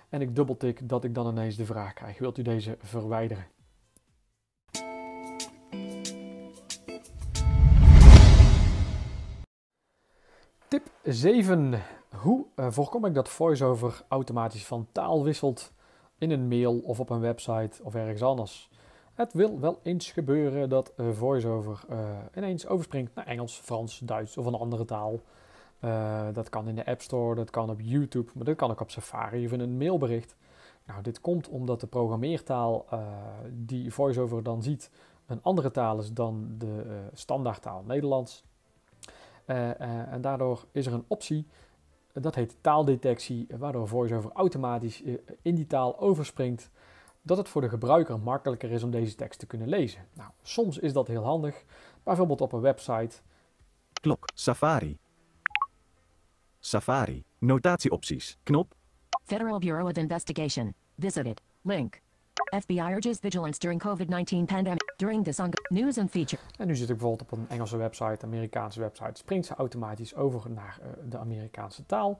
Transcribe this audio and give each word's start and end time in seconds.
En 0.09 0.21
ik 0.21 0.35
dubbeltik 0.35 0.89
dat 0.89 1.03
ik 1.03 1.15
dan 1.15 1.27
ineens 1.27 1.55
de 1.55 1.65
vraag 1.65 1.93
krijg. 1.93 2.17
Wilt 2.17 2.37
u 2.37 2.41
deze 2.41 2.77
verwijderen? 2.79 3.45
Tip 10.67 10.91
7. 11.03 11.81
Hoe 12.15 12.45
uh, 12.55 12.67
voorkom 12.69 13.05
ik 13.05 13.13
dat 13.13 13.29
VoiceOver 13.29 14.03
automatisch 14.07 14.65
van 14.65 14.87
taal 14.91 15.23
wisselt 15.23 15.71
in 16.17 16.31
een 16.31 16.47
mail 16.47 16.79
of 16.79 16.99
op 16.99 17.09
een 17.09 17.19
website 17.19 17.83
of 17.83 17.95
ergens 17.95 18.21
anders? 18.21 18.69
Het 19.13 19.33
wil 19.33 19.59
wel 19.59 19.79
eens 19.83 20.11
gebeuren 20.11 20.69
dat 20.69 20.93
uh, 20.97 21.09
VoiceOver 21.11 21.83
uh, 21.89 21.97
ineens 22.35 22.67
overspringt 22.67 23.15
naar 23.15 23.25
Engels, 23.25 23.59
Frans, 23.59 23.99
Duits 23.99 24.37
of 24.37 24.45
een 24.45 24.53
andere 24.53 24.85
taal. 24.85 25.19
dat 26.33 26.49
kan 26.49 26.67
in 26.67 26.75
de 26.75 26.85
App 26.85 27.01
Store, 27.01 27.35
dat 27.35 27.49
kan 27.49 27.69
op 27.69 27.79
YouTube, 27.81 28.31
maar 28.35 28.45
dat 28.45 28.55
kan 28.55 28.71
ook 28.71 28.79
op 28.79 28.91
Safari 28.91 29.45
of 29.45 29.51
in 29.51 29.59
een 29.59 29.77
mailbericht. 29.77 30.35
Nou, 30.85 31.01
dit 31.01 31.21
komt 31.21 31.49
omdat 31.49 31.79
de 31.79 31.87
programmeertaal 31.87 32.85
die 33.51 33.93
VoiceOver 33.93 34.43
dan 34.43 34.63
ziet 34.63 34.91
een 35.25 35.43
andere 35.43 35.71
taal 35.71 35.99
is 35.99 36.13
dan 36.13 36.55
de 36.57 36.83
standaardtaal 37.13 37.83
Nederlands. 37.87 38.43
Uh, 39.47 39.57
uh, 39.57 40.13
en 40.13 40.21
daardoor 40.21 40.65
is 40.71 40.85
er 40.85 40.93
een 40.93 41.05
optie, 41.07 41.47
dat 42.13 42.35
heet 42.35 42.57
taaldetectie, 42.61 43.47
waardoor 43.57 43.87
VoiceOver 43.87 44.31
automatisch 44.31 45.01
uh, 45.01 45.17
in 45.41 45.55
die 45.55 45.67
taal 45.67 45.99
overspringt, 45.99 46.69
dat 47.21 47.37
het 47.37 47.49
voor 47.49 47.61
de 47.61 47.69
gebruiker 47.69 48.19
makkelijker 48.19 48.71
is 48.71 48.83
om 48.83 48.91
deze 48.91 49.15
tekst 49.15 49.39
te 49.39 49.45
kunnen 49.45 49.67
lezen. 49.67 50.07
Nou, 50.13 50.29
soms 50.41 50.77
is 50.77 50.93
dat 50.93 51.07
heel 51.07 51.23
handig, 51.23 51.63
bijvoorbeeld 52.03 52.41
op 52.41 52.53
een 52.53 52.61
website. 52.61 53.17
Klok, 53.93 54.25
Safari. 54.33 54.97
Safari, 56.59 57.23
notatieopties, 57.37 58.37
knop. 58.43 58.73
Federal 59.23 59.59
Bureau 59.59 59.89
of 59.89 59.97
Investigation. 59.97 60.73
Visited. 60.97 61.41
Link. 61.61 62.01
FBI 62.59 62.93
urges 62.93 63.17
vigilance 63.19 63.59
during 63.59 63.79
COVID-19 63.79 64.45
pandemic. 64.45 64.93
During 64.97 65.23
this 65.23 65.39
on 65.39 65.49
news 65.69 65.97
and 65.97 66.09
feature. 66.09 66.41
En 66.57 66.67
nu 66.67 66.75
zit 66.75 66.89
ik 66.89 66.97
bijvoorbeeld 66.97 67.31
op 67.31 67.37
een 67.37 67.45
Engelse 67.49 67.77
website, 67.77 68.25
Amerikaanse 68.25 68.79
website, 68.79 69.11
springt 69.13 69.45
ze 69.45 69.53
automatisch 69.55 70.15
over 70.15 70.51
naar 70.51 70.79
eh, 70.81 70.89
de 71.09 71.17
Amerikaanse 71.17 71.85
taal. 71.85 72.19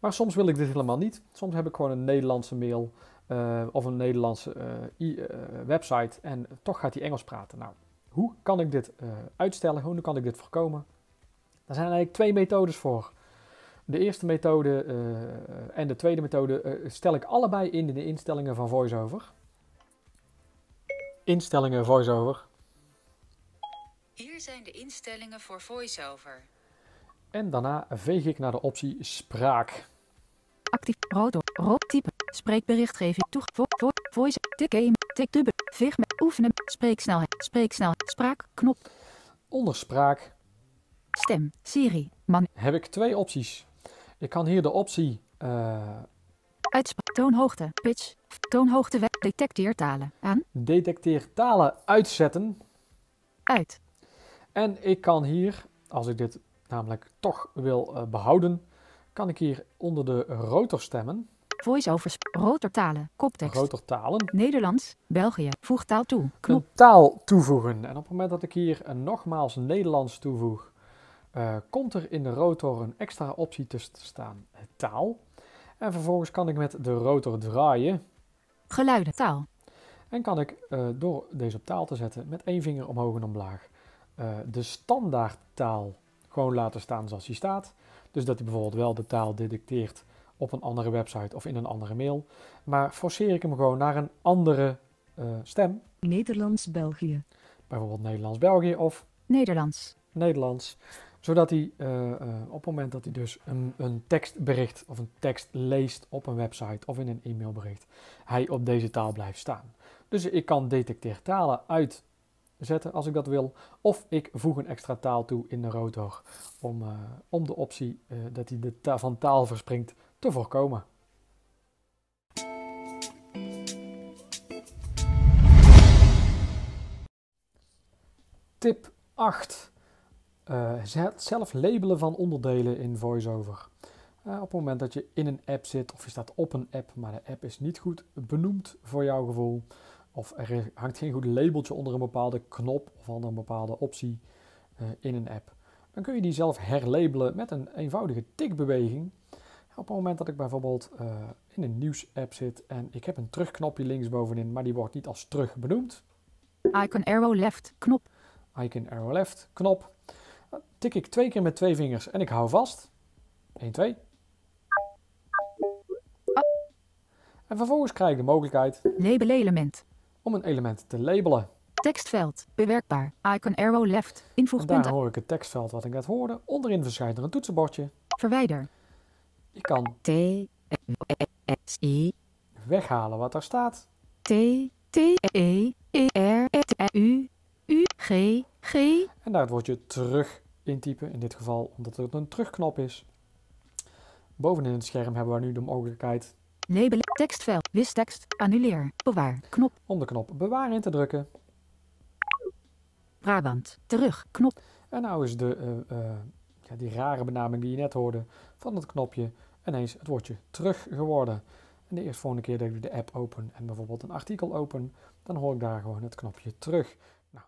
Maar 0.00 0.12
soms 0.12 0.34
wil 0.34 0.48
ik 0.48 0.56
dit 0.56 0.66
helemaal 0.66 0.98
niet. 0.98 1.22
Soms 1.32 1.54
heb 1.54 1.66
ik 1.66 1.76
gewoon 1.76 1.90
een 1.90 2.04
Nederlandse 2.04 2.54
mail 2.54 2.92
eh, 3.32 3.66
of 3.72 3.84
een 3.84 3.96
Nederlandse 3.96 4.52
eh, 4.98 5.18
eh, 5.18 5.38
website 5.66 6.18
en 6.20 6.46
toch 6.62 6.80
gaat 6.80 6.94
hij 6.94 7.02
Engels 7.02 7.24
praten. 7.24 7.58
Nou, 7.58 7.72
hoe 8.08 8.32
kan 8.42 8.60
ik 8.60 8.70
dit 8.70 8.96
eh, 8.96 9.08
uitstellen? 9.36 9.82
Hoe 9.82 10.00
kan 10.00 10.16
ik 10.16 10.22
dit 10.22 10.36
voorkomen? 10.36 10.86
Daar 11.64 11.76
zijn 11.76 11.86
eigenlijk 11.86 12.14
twee 12.14 12.32
methodes 12.32 12.76
voor. 12.76 13.12
De 13.84 13.98
eerste 13.98 14.26
methode 14.26 14.84
eh, 14.84 15.78
en 15.78 15.88
de 15.88 15.96
tweede 15.96 16.20
methode 16.20 16.80
stel 16.86 17.14
ik 17.14 17.24
allebei 17.24 17.70
in 17.70 17.88
in 17.88 17.94
de 17.94 18.04
instellingen 18.04 18.54
van 18.54 18.68
VoiceOver. 18.68 19.32
Instellingen 21.24 21.84
VoiceOver. 21.84 22.44
Hier 24.14 24.40
zijn 24.40 24.64
de 24.64 24.70
instellingen 24.70 25.40
voor 25.40 25.60
VoiceOver. 25.60 26.42
En 27.30 27.50
daarna 27.50 27.86
veeg 27.90 28.24
ik 28.24 28.38
naar 28.38 28.50
de 28.50 28.62
optie 28.62 28.96
spraak. 29.00 29.88
Actief. 30.70 30.96
Rotor. 31.08 31.41
Rood 31.52 31.88
type. 31.88 32.10
Spreekberichtgeving. 32.16 33.26
Toeg. 33.30 33.44
Vo, 33.52 33.64
vo, 33.68 33.88
voice. 34.10 34.38
Tik 34.56 34.74
een. 34.74 34.94
Tik 35.14 35.32
dubbel. 35.32 35.52
Met. 35.78 36.20
Oefenen. 36.20 36.50
Spreeksnelheid. 36.64 37.34
Spreeksnelheid. 37.38 38.02
Spraak. 38.06 38.44
Knop. 38.54 38.76
Onder 39.48 39.76
spraak 39.76 40.34
Stem. 41.10 41.52
Siri. 41.62 42.10
Man. 42.24 42.46
heb 42.54 42.74
ik 42.74 42.86
twee 42.86 43.18
opties. 43.18 43.66
Ik 44.18 44.30
kan 44.30 44.46
hier 44.46 44.62
de 44.62 44.70
optie 44.70 45.20
eh, 45.38 45.98
Uitspraak. 46.60 47.14
Toonhoogte. 47.16 47.70
Pitch. 47.82 48.14
Toonhoogte. 48.48 48.98
Detecteer 49.20 49.74
talen. 49.74 50.12
Aan. 50.20 50.42
detecteer 50.50 51.32
talen 51.32 51.74
uitzetten. 51.84 52.62
Uit. 53.42 53.80
En 54.52 54.88
ik 54.88 55.00
kan 55.00 55.24
hier, 55.24 55.64
als 55.88 56.06
ik 56.06 56.18
dit 56.18 56.38
namelijk 56.68 57.10
toch 57.20 57.50
wil 57.54 57.94
eh, 57.94 58.02
behouden, 58.02 58.62
kan 59.12 59.28
ik 59.28 59.38
hier 59.38 59.64
onder 59.76 60.04
de 60.04 60.22
rotorstemmen, 60.24 61.14
Voice-over. 61.14 61.31
Sp- 62.14 62.28
Rotortalen. 62.30 63.10
Koptekst. 63.16 63.56
rotortalen, 63.56 64.28
Nederlands. 64.32 64.96
België. 65.06 65.48
Voeg 65.60 65.84
taal 65.84 66.04
toe. 66.04 66.30
Knop. 66.40 66.60
een 66.60 66.68
taal 66.74 67.20
toevoegen. 67.24 67.84
En 67.84 67.96
op 67.96 68.02
het 68.02 68.10
moment 68.10 68.30
dat 68.30 68.42
ik 68.42 68.52
hier 68.52 68.94
nogmaals 68.94 69.56
Nederlands 69.56 70.18
toevoeg, 70.18 70.72
eh, 71.30 71.56
komt 71.70 71.94
er 71.94 72.12
in 72.12 72.22
de 72.22 72.30
rotor 72.30 72.82
een 72.82 72.94
extra 72.96 73.30
optie 73.30 73.66
tussen 73.66 73.92
te 73.92 74.04
staan, 74.04 74.46
taal. 74.76 75.18
En 75.78 75.92
vervolgens 75.92 76.30
kan 76.30 76.48
ik 76.48 76.56
met 76.56 76.84
de 76.84 76.94
rotor 76.94 77.38
draaien 77.38 78.02
Geluiden. 78.66 79.14
Taal. 79.14 79.46
En 80.08 80.22
kan 80.22 80.40
ik 80.40 80.50
eh, 80.68 80.88
door 80.94 81.24
deze 81.30 81.56
op 81.56 81.64
taal 81.64 81.86
te 81.86 81.96
zetten 81.96 82.28
met 82.28 82.42
één 82.42 82.62
vinger 82.62 82.88
omhoog 82.88 83.16
en 83.16 83.24
omlaag 83.24 83.68
eh, 84.14 84.26
de 84.46 84.62
standaardtaal 84.62 85.94
gewoon 86.28 86.54
laten 86.54 86.80
staan 86.80 87.08
zoals 87.08 87.26
die 87.26 87.34
staat. 87.34 87.74
Dus 88.10 88.24
dat 88.24 88.34
hij 88.36 88.44
bijvoorbeeld 88.44 88.74
wel 88.74 88.94
de 88.94 89.06
taal 89.06 89.34
detecteert 89.34 90.04
op 90.42 90.52
een 90.52 90.60
andere 90.60 90.90
website 90.90 91.36
of 91.36 91.46
in 91.46 91.56
een 91.56 91.66
andere 91.66 91.94
mail. 91.94 92.26
Maar 92.64 92.90
forceer 92.92 93.34
ik 93.34 93.42
hem 93.42 93.54
gewoon 93.54 93.78
naar 93.78 93.96
een 93.96 94.08
andere 94.22 94.76
eh, 95.14 95.24
stem, 95.42 95.82
Nederlands 96.00 96.70
België. 96.70 97.22
bijvoorbeeld 97.68 98.02
Nederlands-België 98.02 98.74
of 98.74 99.06
Nederlands. 99.26 99.96
Nederlands. 100.12 100.76
Zodat 101.20 101.50
hij 101.50 101.70
eh, 101.76 102.10
eh, 102.12 102.28
op 102.48 102.54
het 102.54 102.66
moment 102.66 102.92
dat 102.92 103.04
hij 103.04 103.12
dus 103.12 103.38
een, 103.44 103.72
een 103.76 104.04
tekstbericht 104.06 104.84
of 104.88 104.98
een 104.98 105.10
tekst 105.18 105.48
leest 105.50 106.06
op 106.08 106.26
een 106.26 106.34
website 106.34 106.86
of 106.86 106.98
in 106.98 107.08
een 107.08 107.20
e-mailbericht, 107.22 107.86
hij 108.24 108.48
op 108.48 108.66
deze 108.66 108.90
taal 108.90 109.12
blijft 109.12 109.38
staan. 109.38 109.74
Dus 110.08 110.24
ik 110.24 110.44
kan 110.44 110.68
detecteer 110.68 111.22
talen 111.22 111.60
uitzetten 111.66 112.92
als 112.92 113.06
ik 113.06 113.14
dat 113.14 113.26
wil. 113.26 113.52
Of 113.80 114.06
ik 114.08 114.30
voeg 114.32 114.56
een 114.56 114.66
extra 114.66 114.96
taal 114.96 115.24
toe 115.24 115.44
in 115.48 115.62
de 115.62 115.68
rotor 115.70 116.22
om, 116.60 116.82
om 117.28 117.46
de 117.46 117.56
optie 117.56 118.00
dat 118.32 118.48
hij 118.48 118.58
de 118.58 118.80
ta- 118.80 118.98
van 118.98 119.18
taal 119.18 119.46
verspringt 119.46 119.94
te 120.22 120.32
voorkomen. 120.32 120.84
Tip 128.58 128.92
8. 129.14 129.72
Eh, 130.44 130.74
het 130.82 131.22
zelf 131.22 131.52
labelen 131.52 131.98
van 131.98 132.14
onderdelen 132.14 132.78
in 132.78 132.96
VoiceOver. 132.96 133.68
Eh, 134.22 134.34
op 134.34 134.42
het 134.42 134.52
moment 134.52 134.80
dat 134.80 134.92
je 134.92 135.06
in 135.12 135.26
een 135.26 135.40
app 135.44 135.66
zit 135.66 135.92
of 135.92 136.04
je 136.04 136.10
staat 136.10 136.32
op 136.34 136.52
een 136.52 136.68
app, 136.70 136.90
maar 136.94 137.12
de 137.12 137.32
app 137.32 137.44
is 137.44 137.60
niet 137.60 137.78
goed 137.78 138.04
benoemd 138.12 138.76
voor 138.82 139.04
jouw 139.04 139.26
gevoel, 139.26 139.62
of 140.12 140.32
er 140.36 140.70
hangt 140.74 140.98
geen 140.98 141.12
goed 141.12 141.24
labeltje 141.24 141.74
onder 141.74 141.92
een 141.92 141.98
bepaalde 141.98 142.42
knop 142.48 142.90
of 142.98 143.08
onder 143.08 143.28
een 143.28 143.34
bepaalde 143.34 143.78
optie 143.78 144.18
eh, 144.76 144.86
in 145.00 145.14
een 145.14 145.28
app, 145.28 145.54
dan 145.90 146.02
kun 146.02 146.14
je 146.14 146.22
die 146.22 146.32
zelf 146.32 146.58
herlabelen 146.58 147.36
met 147.36 147.50
een 147.50 147.68
eenvoudige 147.74 148.24
tikbeweging. 148.34 149.10
Op 149.76 149.86
het 149.88 149.96
moment 149.96 150.18
dat 150.18 150.28
ik 150.28 150.36
bijvoorbeeld 150.36 150.90
eh, 150.98 151.06
in 151.48 151.62
een 151.62 151.78
nieuws-app 151.78 152.34
zit 152.34 152.66
en 152.66 152.88
ik 152.90 153.04
heb 153.04 153.16
een 153.16 153.30
terugknopje 153.30 153.84
linksbovenin, 153.84 154.52
maar 154.52 154.64
die 154.64 154.74
wordt 154.74 154.94
niet 154.94 155.06
als 155.06 155.24
terug 155.24 155.56
benoemd, 155.56 156.02
Icon 156.82 157.04
arrow 157.04 157.34
left. 157.34 157.74
Knop. 157.78 158.08
icon 158.58 158.90
arrow 158.90 159.12
left 159.12 159.48
knop. 159.52 159.90
Tik 160.78 160.94
ik 160.94 161.06
twee 161.06 161.28
keer 161.30 161.42
met 161.42 161.56
twee 161.56 161.76
vingers 161.76 162.10
en 162.10 162.20
ik 162.20 162.28
hou 162.28 162.48
vast. 162.48 162.90
1, 163.52 163.72
2. 163.72 163.96
En 167.46 167.56
vervolgens 167.56 167.92
krijg 167.92 168.10
ik 168.10 168.16
de 168.16 168.22
mogelijkheid 168.22 168.80
Label 168.96 169.28
element. 169.30 169.84
om 170.22 170.34
een 170.34 170.44
element 170.44 170.84
te 170.88 170.98
labelen. 171.00 171.48
Tekstveld. 171.74 172.46
Bewerkbaar. 172.54 173.12
Icon 173.34 173.54
arrow 173.54 173.86
left. 173.86 174.16
En 174.18 174.22
daar 174.24 174.32
Invoegpunt. 174.34 174.86
hoor 174.86 175.06
ik 175.08 175.14
het 175.14 175.28
tekstveld 175.28 175.70
wat 175.70 175.84
ik 175.84 175.92
net 175.92 176.04
hoorde. 176.04 176.40
Onderin 176.44 176.82
verschijnt 176.82 177.18
er 177.18 177.24
een 177.24 177.30
toetsenbordje. 177.30 177.88
Verwijder. 178.18 178.68
Ik 179.52 179.62
kan 179.62 179.96
T. 180.00 180.08
S. 181.64 181.76
I. 181.82 182.12
weghalen 182.66 183.18
wat 183.18 183.32
daar 183.32 183.42
staat. 183.42 183.88
T. 184.22 184.32
T. 184.90 184.96
E. 185.32 185.72
E. 185.90 186.06
R. 186.12 186.48
T. 186.48 186.94
U. 186.94 187.28
U. 187.66 187.84
G. 187.96 188.08
G. 188.60 188.74
En 189.22 189.32
daar 189.32 189.40
het 189.40 189.50
woordje 189.50 189.86
terug 189.86 190.42
intypen. 190.62 191.12
In 191.12 191.20
dit 191.20 191.34
geval 191.34 191.72
omdat 191.76 191.96
het 191.96 192.14
een 192.14 192.28
terugknop 192.28 192.78
is. 192.78 193.04
Bovenin 194.36 194.72
het 194.72 194.84
scherm 194.84 195.14
hebben 195.14 195.34
we 195.34 195.40
nu 195.40 195.52
de 195.52 195.60
mogelijkheid 195.60 196.34
Label. 196.68 196.98
Tekstveld. 197.14 197.68
Wis 197.72 197.92
tekst. 197.92 198.34
Annuleer. 198.36 198.92
Bewaar. 199.04 199.40
Knop. 199.48 199.72
om 199.86 199.98
de 199.98 200.04
knop 200.04 200.30
bewaren 200.34 200.74
in 200.74 200.80
te 200.80 200.90
drukken. 200.90 201.28
Brabant. 203.18 203.78
Terug. 203.86 204.24
Knop. 204.30 204.60
En 204.88 205.02
nou 205.02 205.24
is 205.24 205.36
de, 205.36 205.84
eh, 205.88 205.98
die 206.76 206.94
rare 206.94 207.24
benaming 207.24 207.62
die 207.62 207.70
je 207.70 207.76
net 207.76 207.92
hoorde 207.92 208.24
van 208.56 208.74
het 208.74 208.86
knopje 208.86 209.30
ineens 209.66 209.92
het 209.92 210.06
woordje 210.06 210.36
terug 210.50 210.86
geworden. 210.90 211.42
En 211.88 211.96
de 211.96 212.02
eerste 212.02 212.20
volgende 212.20 212.46
keer 212.46 212.58
dat 212.58 212.68
ik 212.68 212.82
de 212.82 212.92
app 212.92 213.10
open 213.12 213.50
en 213.54 213.66
bijvoorbeeld 213.66 214.02
een 214.02 214.10
artikel 214.10 214.54
open, 214.54 214.94
dan 215.22 215.36
hoor 215.36 215.54
ik 215.54 215.60
daar 215.60 215.80
gewoon 215.80 216.02
het 216.02 216.14
knopje 216.14 216.58
terug. 216.58 216.96
Nou. 217.30 217.46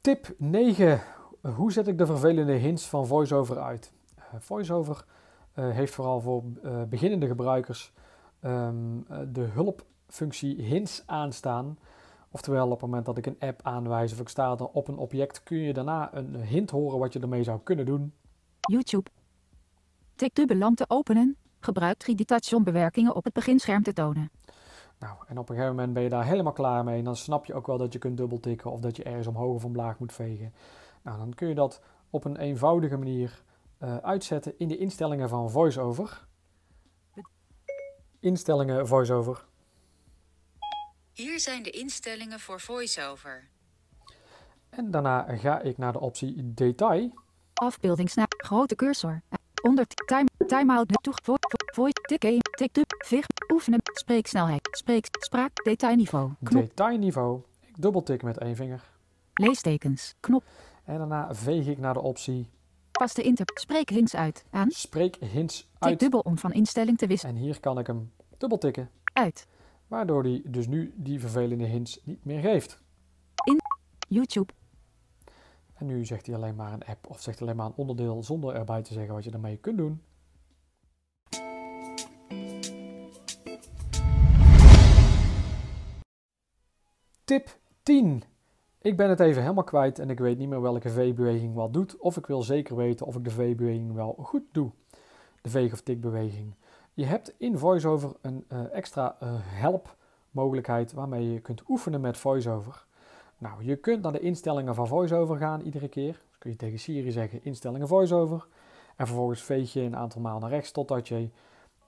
Tip 0.00 0.34
9. 0.38 1.00
Hoe 1.56 1.72
zet 1.72 1.86
ik 1.86 1.98
de 1.98 2.06
vervelende 2.06 2.52
hints 2.52 2.88
van 2.88 3.06
VoiceOver 3.06 3.58
uit? 3.58 3.92
Eh, 4.14 4.24
VoiceOver 4.38 5.04
eh, 5.52 5.70
heeft 5.70 5.94
vooral 5.94 6.20
voor 6.20 6.42
eh, 6.62 6.82
beginnende 6.82 7.26
gebruikers 7.26 7.92
ehm, 8.40 8.74
eh, 9.08 9.18
de 9.28 9.40
hulpfunctie 9.40 10.62
hints 10.62 11.02
aanstaan. 11.06 11.78
Oftewel, 12.32 12.64
op 12.64 12.70
het 12.70 12.80
moment 12.80 13.06
dat 13.06 13.18
ik 13.18 13.26
een 13.26 13.36
app 13.38 13.60
aanwijs 13.62 14.12
of 14.12 14.20
ik 14.20 14.28
sta 14.28 14.50
er 14.50 14.66
op 14.66 14.88
een 14.88 14.96
object, 14.96 15.42
kun 15.42 15.58
je 15.58 15.72
daarna 15.72 16.14
een 16.14 16.34
hint 16.36 16.70
horen 16.70 16.98
wat 16.98 17.12
je 17.12 17.20
ermee 17.20 17.42
zou 17.42 17.60
kunnen 17.62 17.86
doen. 17.86 18.12
YouTube. 18.60 19.10
Tik 20.14 20.34
dubbel 20.34 20.56
lamp 20.56 20.76
te 20.76 20.84
openen. 20.88 21.36
Gebruik 21.60 22.10
3D-touch 22.10 22.52
om 22.52 22.64
bewerkingen 22.64 23.14
op 23.14 23.24
het 23.24 23.32
beginscherm 23.32 23.82
te 23.82 23.92
tonen. 23.92 24.30
Nou, 24.98 25.16
en 25.26 25.38
op 25.38 25.48
een 25.48 25.54
gegeven 25.54 25.76
moment 25.76 25.94
ben 25.94 26.02
je 26.02 26.08
daar 26.08 26.24
helemaal 26.24 26.52
klaar 26.52 26.84
mee. 26.84 26.98
En 26.98 27.04
dan 27.04 27.16
snap 27.16 27.46
je 27.46 27.54
ook 27.54 27.66
wel 27.66 27.78
dat 27.78 27.92
je 27.92 27.98
kunt 27.98 28.16
dubbeltikken 28.16 28.70
of 28.70 28.80
dat 28.80 28.96
je 28.96 29.02
ergens 29.02 29.26
omhoog 29.26 29.54
of 29.54 29.64
omlaag 29.64 29.98
moet 29.98 30.12
vegen. 30.12 30.52
Nou, 31.02 31.18
dan 31.18 31.34
kun 31.34 31.48
je 31.48 31.54
dat 31.54 31.80
op 32.10 32.24
een 32.24 32.36
eenvoudige 32.36 32.96
manier 32.96 33.42
eh, 33.78 33.96
uitzetten 33.96 34.58
in 34.58 34.68
de 34.68 34.76
instellingen 34.76 35.28
van 35.28 35.50
VoiceOver. 35.50 36.26
Instellingen 38.20 38.86
VoiceOver. 38.86 39.44
Hier 41.12 41.40
zijn 41.40 41.62
de 41.62 41.70
instellingen 41.70 42.40
voor 42.40 42.60
VoiceOver. 42.60 43.48
En 44.70 44.90
daarna 44.90 45.36
ga 45.36 45.60
ik 45.60 45.78
naar 45.78 45.92
de 45.92 46.00
optie 46.00 46.54
Detail. 46.54 47.14
Afbeeldingsnaam. 47.54 48.26
Grote 48.28 48.74
cursor. 48.74 49.22
Onder 49.62 49.86
time, 49.86 50.28
timeout 50.46 50.88
net 50.88 51.02
toe. 51.02 51.14
Vo, 51.22 51.34
vo, 51.40 51.72
voice. 51.74 51.94
Tik 52.02 52.24
1. 52.24 52.38
Tik. 52.56 52.84
Vig. 52.98 53.26
Oefenen. 53.52 53.80
Spreeksnelheid. 53.82 54.68
Spreek. 54.70 55.06
Spraak. 55.10 55.64
Detailniveau. 55.64 56.30
Knop. 56.42 56.62
Detailniveau. 56.62 57.42
Ik 57.60 57.74
dubbeltik 57.82 58.22
met 58.22 58.38
één 58.38 58.56
vinger. 58.56 58.82
Leestekens. 59.34 60.14
Knop. 60.20 60.44
En 60.84 60.98
daarna 60.98 61.34
veeg 61.34 61.66
ik 61.66 61.78
naar 61.78 61.94
de 61.94 62.00
optie 62.00 62.48
Pas 62.92 63.14
de 63.14 63.22
inter. 63.22 63.46
Spreek 63.54 63.88
hints 63.88 64.14
uit. 64.14 64.44
Aan. 64.50 64.70
Spreek 64.70 65.16
hints 65.16 65.56
Tik 65.60 65.68
uit. 65.78 66.00
dubbel 66.00 66.20
om 66.20 66.38
van 66.38 66.52
instelling 66.52 66.98
te 66.98 67.06
wisselen. 67.06 67.34
En 67.34 67.40
hier 67.40 67.60
kan 67.60 67.78
ik 67.78 67.86
hem 67.86 68.12
dubbeltikken, 68.38 68.90
Uit. 69.12 69.46
Waardoor 69.92 70.22
hij 70.22 70.42
dus 70.44 70.66
nu 70.66 70.92
die 70.96 71.20
vervelende 71.20 71.64
hints 71.64 72.00
niet 72.04 72.24
meer 72.24 72.40
geeft. 72.40 72.80
YouTube. 74.08 74.52
En 75.74 75.86
nu 75.86 76.04
zegt 76.04 76.26
hij 76.26 76.34
alleen 76.34 76.54
maar 76.54 76.72
een 76.72 76.84
app 76.84 77.06
of 77.08 77.20
zegt 77.20 77.42
alleen 77.42 77.56
maar 77.56 77.66
een 77.66 77.74
onderdeel 77.76 78.22
zonder 78.22 78.54
erbij 78.54 78.82
te 78.82 78.92
zeggen 78.92 79.14
wat 79.14 79.24
je 79.24 79.30
daarmee 79.30 79.56
kunt 79.56 79.76
doen. 79.78 80.00
Tip 87.24 87.58
10. 87.82 88.22
Ik 88.82 88.96
ben 88.96 89.08
het 89.08 89.20
even 89.20 89.42
helemaal 89.42 89.64
kwijt 89.64 89.98
en 89.98 90.10
ik 90.10 90.18
weet 90.18 90.38
niet 90.38 90.48
meer 90.48 90.60
welke 90.62 90.90
V-beweging 90.90 91.54
wat 91.54 91.72
doet. 91.72 91.96
Of 91.96 92.16
ik 92.16 92.26
wil 92.26 92.42
zeker 92.42 92.76
weten 92.76 93.06
of 93.06 93.16
ik 93.16 93.24
de 93.24 93.30
V-beweging 93.30 93.92
wel 93.92 94.14
goed 94.18 94.42
doe. 94.52 94.70
De 95.42 95.50
veeg- 95.50 95.72
of 95.72 95.80
tikbeweging. 95.80 96.54
Je 96.94 97.04
hebt 97.04 97.34
in 97.36 97.58
VoiceOver 97.58 98.12
een 98.20 98.44
eh, 98.48 98.74
extra 98.74 99.16
eh, 99.20 99.28
help 99.40 99.96
mogelijkheid 100.30 100.92
waarmee 100.92 101.32
je 101.32 101.40
kunt 101.40 101.62
oefenen 101.68 102.00
met 102.00 102.16
VoiceOver. 102.16 102.84
Nou, 103.38 103.64
je 103.64 103.76
kunt 103.76 104.02
naar 104.02 104.12
de 104.12 104.20
instellingen 104.20 104.74
van 104.74 104.86
VoiceOver 104.86 105.36
gaan 105.36 105.60
iedere 105.60 105.88
keer. 105.88 106.12
Dus 106.28 106.38
kun 106.38 106.50
je 106.50 106.56
tegen 106.56 106.78
Siri 106.78 107.10
zeggen 107.10 107.44
instellingen 107.44 107.88
VoiceOver. 107.88 108.46
En 108.96 109.06
vervolgens 109.06 109.42
veeg 109.42 109.72
je 109.72 109.80
een 109.80 109.96
aantal 109.96 110.20
maal 110.20 110.38
naar 110.38 110.50
rechts 110.50 110.70
totdat 110.70 111.08
je 111.08 111.28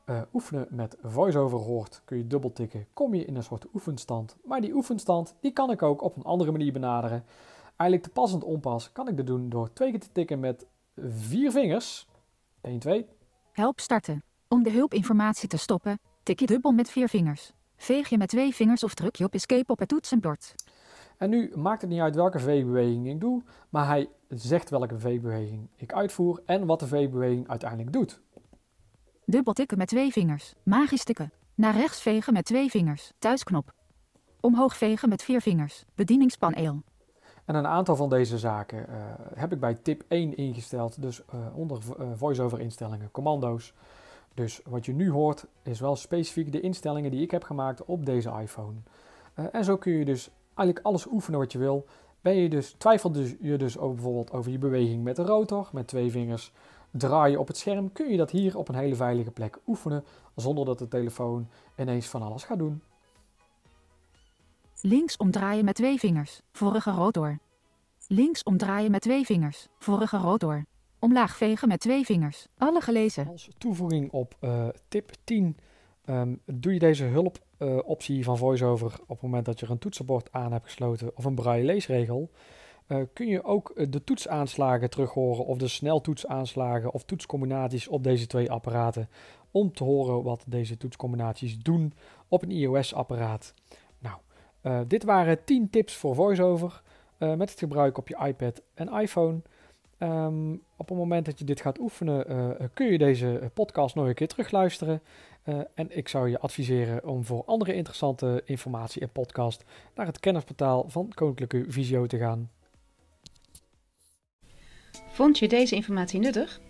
eh, 0.04 0.20
oefenen 0.32 0.66
met 0.70 0.96
VoiceOver 1.02 1.58
hoort. 1.58 2.02
Kun 2.04 2.16
je 2.16 2.26
dubbeltikken, 2.26 2.86
kom 2.92 3.14
je 3.14 3.24
in 3.24 3.36
een 3.36 3.42
soort 3.42 3.66
oefenstand. 3.74 4.36
Maar 4.44 4.60
die 4.60 4.74
oefenstand 4.74 5.34
die 5.40 5.52
kan 5.52 5.70
ik 5.70 5.82
ook 5.82 6.02
op 6.02 6.16
een 6.16 6.24
andere 6.24 6.50
manier 6.50 6.72
benaderen. 6.72 7.24
Eigenlijk 7.76 8.02
te 8.02 8.20
passend 8.20 8.44
onpas 8.44 8.92
kan 8.92 9.08
ik 9.08 9.16
dit 9.16 9.26
doen 9.26 9.48
door 9.48 9.72
twee 9.72 9.90
keer 9.90 10.00
te 10.00 10.12
tikken 10.12 10.40
met 10.40 10.66
vier 10.96 11.50
vingers. 11.50 12.08
1, 12.60 12.78
2. 12.78 13.06
Help 13.52 13.80
starten. 13.80 14.33
Om 14.48 14.62
de 14.62 14.70
hulpinformatie 14.70 15.48
te 15.48 15.56
stoppen, 15.56 15.98
tik 16.22 16.40
je 16.40 16.46
dubbel 16.46 16.72
met 16.72 16.90
vier 16.90 17.08
vingers. 17.08 17.52
Veeg 17.76 18.08
je 18.08 18.18
met 18.18 18.28
twee 18.28 18.54
vingers 18.54 18.84
of 18.84 18.94
druk 18.94 19.16
je 19.16 19.24
op 19.24 19.34
escape 19.34 19.72
op 19.72 19.78
het 19.78 19.88
toetsenbord. 19.88 20.54
En 21.18 21.30
nu 21.30 21.52
maakt 21.56 21.80
het 21.80 21.90
niet 21.90 22.00
uit 22.00 22.14
welke 22.14 22.38
V-beweging 22.38 23.08
ik 23.08 23.20
doe, 23.20 23.42
maar 23.68 23.86
hij 23.86 24.08
zegt 24.28 24.70
welke 24.70 24.98
V-beweging 24.98 25.68
ik 25.76 25.92
uitvoer 25.92 26.42
en 26.46 26.66
wat 26.66 26.80
de 26.80 26.86
V-beweging 26.86 27.48
uiteindelijk 27.48 27.92
doet. 27.92 28.20
Dubbel 29.24 29.52
tikken 29.52 29.78
met 29.78 29.88
twee 29.88 30.12
vingers. 30.12 30.54
Magisch 30.62 31.04
tikken. 31.04 31.32
Naar 31.54 31.76
rechts 31.76 32.02
vegen 32.02 32.32
met 32.32 32.44
twee 32.44 32.70
vingers. 32.70 33.12
Thuisknop. 33.18 33.72
Omhoog 34.40 34.76
vegen 34.76 35.08
met 35.08 35.22
vier 35.22 35.40
vingers. 35.40 35.84
Bedieningspaneel. 35.94 36.82
En 37.44 37.54
een 37.54 37.66
aantal 37.66 37.96
van 37.96 38.08
deze 38.08 38.38
zaken 38.38 38.88
eh, 38.88 38.96
heb 39.34 39.52
ik 39.52 39.60
bij 39.60 39.74
tip 39.74 40.04
1 40.08 40.36
ingesteld, 40.36 41.02
dus 41.02 41.24
eh, 41.24 41.38
onder 41.54 41.78
eh, 41.98 42.06
voice-over 42.14 42.60
instellingen, 42.60 43.10
commando's. 43.10 43.74
Dus 44.34 44.60
wat 44.64 44.86
je 44.86 44.92
nu 44.92 45.10
hoort 45.10 45.46
is 45.62 45.80
wel 45.80 45.96
specifiek 45.96 46.52
de 46.52 46.60
instellingen 46.60 47.10
die 47.10 47.22
ik 47.22 47.30
heb 47.30 47.44
gemaakt 47.44 47.84
op 47.84 48.06
deze 48.06 48.32
iPhone. 48.40 48.76
Eh, 49.34 49.44
en 49.52 49.64
zo 49.64 49.76
kun 49.76 49.92
je 49.92 50.04
dus 50.04 50.30
eigenlijk 50.54 50.86
alles 50.86 51.06
oefenen 51.06 51.38
wat 51.38 51.52
je 51.52 51.58
wil. 51.58 51.86
Ben 52.20 52.34
je 52.34 52.48
dus, 52.48 52.74
twijfelt 52.78 53.14
dus, 53.14 53.34
je 53.40 53.56
dus 53.56 53.78
ook 53.78 53.94
bijvoorbeeld 53.94 54.32
over 54.32 54.50
je 54.50 54.58
beweging 54.58 55.04
met 55.04 55.16
de 55.16 55.22
rotor, 55.22 55.68
met 55.72 55.86
twee 55.86 56.10
vingers 56.10 56.52
draaien 56.90 57.40
op 57.40 57.46
het 57.46 57.56
scherm, 57.56 57.92
kun 57.92 58.10
je 58.10 58.16
dat 58.16 58.30
hier 58.30 58.58
op 58.58 58.68
een 58.68 58.74
hele 58.74 58.94
veilige 58.94 59.30
plek 59.30 59.58
oefenen, 59.66 60.04
zonder 60.34 60.64
dat 60.64 60.78
de 60.78 60.88
telefoon 60.88 61.48
ineens 61.76 62.06
van 62.06 62.22
alles 62.22 62.44
gaat 62.44 62.58
doen. 62.58 62.82
Links 64.80 65.16
omdraaien 65.16 65.64
met 65.64 65.74
twee 65.74 65.98
vingers. 65.98 66.40
Vorige 66.52 66.90
rotor. 66.90 67.38
Links 68.06 68.42
omdraaien 68.42 68.90
met 68.90 69.00
twee 69.00 69.24
vingers. 69.24 69.68
Vorige 69.78 70.16
rotor. 70.16 70.64
Omlaag 71.04 71.36
vegen 71.36 71.68
met 71.68 71.80
twee 71.80 72.04
vingers. 72.04 72.46
Alle 72.58 72.80
gelezen. 72.80 73.28
Als 73.28 73.48
toevoeging 73.58 74.10
op 74.10 74.34
eh, 74.40 74.68
tip 74.88 75.10
10 75.24 75.56
ehm, 76.04 76.34
doe 76.44 76.72
je 76.72 76.78
deze 76.78 77.04
hulpoptie 77.04 78.24
van 78.24 78.38
VoiceOver 78.38 78.92
op 79.00 79.08
het 79.08 79.22
moment 79.22 79.44
dat 79.44 79.60
je 79.60 79.66
een 79.68 79.78
toetsenbord 79.78 80.32
aan 80.32 80.52
hebt 80.52 80.64
gesloten 80.64 81.16
of 81.16 81.24
een 81.24 81.34
braille 81.34 81.64
leesregel. 81.64 82.30
eh, 82.86 82.98
kun 83.12 83.26
je 83.26 83.44
ook 83.44 83.70
eh, 83.70 83.86
de 83.90 84.04
toetsaanslagen 84.04 84.90
terug 84.90 85.10
horen 85.10 85.44
of 85.44 85.58
de 85.58 85.68
sneltoetsaanslagen 85.68 86.92
of 86.92 87.04
toetscombinaties 87.04 87.88
op 87.88 88.04
deze 88.04 88.26
twee 88.26 88.50
apparaten 88.50 89.08
om 89.50 89.72
te 89.72 89.84
horen 89.84 90.22
wat 90.22 90.44
deze 90.46 90.76
toetscombinaties 90.76 91.58
doen 91.58 91.92
op 92.28 92.42
een 92.42 92.50
iOS-apparaat. 92.50 93.54
Nou, 93.98 94.16
eh, 94.60 94.80
dit 94.86 95.04
waren 95.04 95.44
10 95.44 95.70
tips 95.70 95.96
voor 95.96 96.14
VoiceOver 96.14 96.82
eh, 97.18 97.34
met 97.34 97.50
het 97.50 97.58
gebruik 97.58 97.98
op 97.98 98.08
je 98.08 98.26
iPad 98.26 98.62
en 98.74 98.88
iPhone. 98.88 99.42
Ehm, 100.04 100.52
op 100.76 100.88
het 100.88 100.98
moment 100.98 101.26
dat 101.26 101.38
je 101.38 101.44
dit 101.44 101.60
gaat 101.60 101.78
oefenen, 101.78 102.28
eh, 102.28 102.50
kun 102.74 102.86
je 102.86 102.98
deze 102.98 103.38
eh, 103.38 103.46
podcast 103.54 103.94
nog 103.94 104.06
een 104.06 104.14
keer 104.14 104.28
terugluisteren. 104.28 105.02
Eh, 105.42 105.58
en 105.74 105.96
ik 105.96 106.08
zou 106.08 106.30
je 106.30 106.38
adviseren 106.38 107.08
om 107.08 107.24
voor 107.24 107.44
andere 107.44 107.74
interessante 107.74 108.42
informatie 108.44 109.02
en 109.02 109.10
podcast 109.10 109.64
naar 109.94 110.06
het 110.06 110.20
kennisportaal 110.20 110.84
van 110.88 111.12
Koninklijke 111.14 111.64
Visio 111.68 112.06
te 112.06 112.18
gaan. 112.18 112.50
Vond 115.10 115.38
je 115.38 115.48
deze 115.48 115.74
informatie 115.74 116.20
nuttig? 116.20 116.60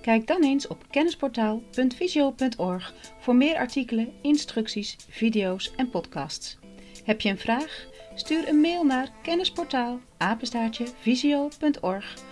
Kijk 0.00 0.26
dan 0.26 0.42
eens 0.42 0.66
op 0.66 0.84
kennisportaal.visio.org 0.90 2.94
voor 3.18 3.36
meer 3.36 3.56
artikelen, 3.56 4.12
instructies, 4.22 4.96
video's 5.08 5.72
en 5.76 5.90
podcasts. 5.90 6.58
Heb 7.04 7.20
je 7.20 7.28
een 7.28 7.38
vraag? 7.38 7.86
Stuur 8.14 8.48
een 8.48 8.60
mail 8.60 8.84
naar 8.84 9.10
kennisportaal 9.22 9.98
visio.org 11.00 12.31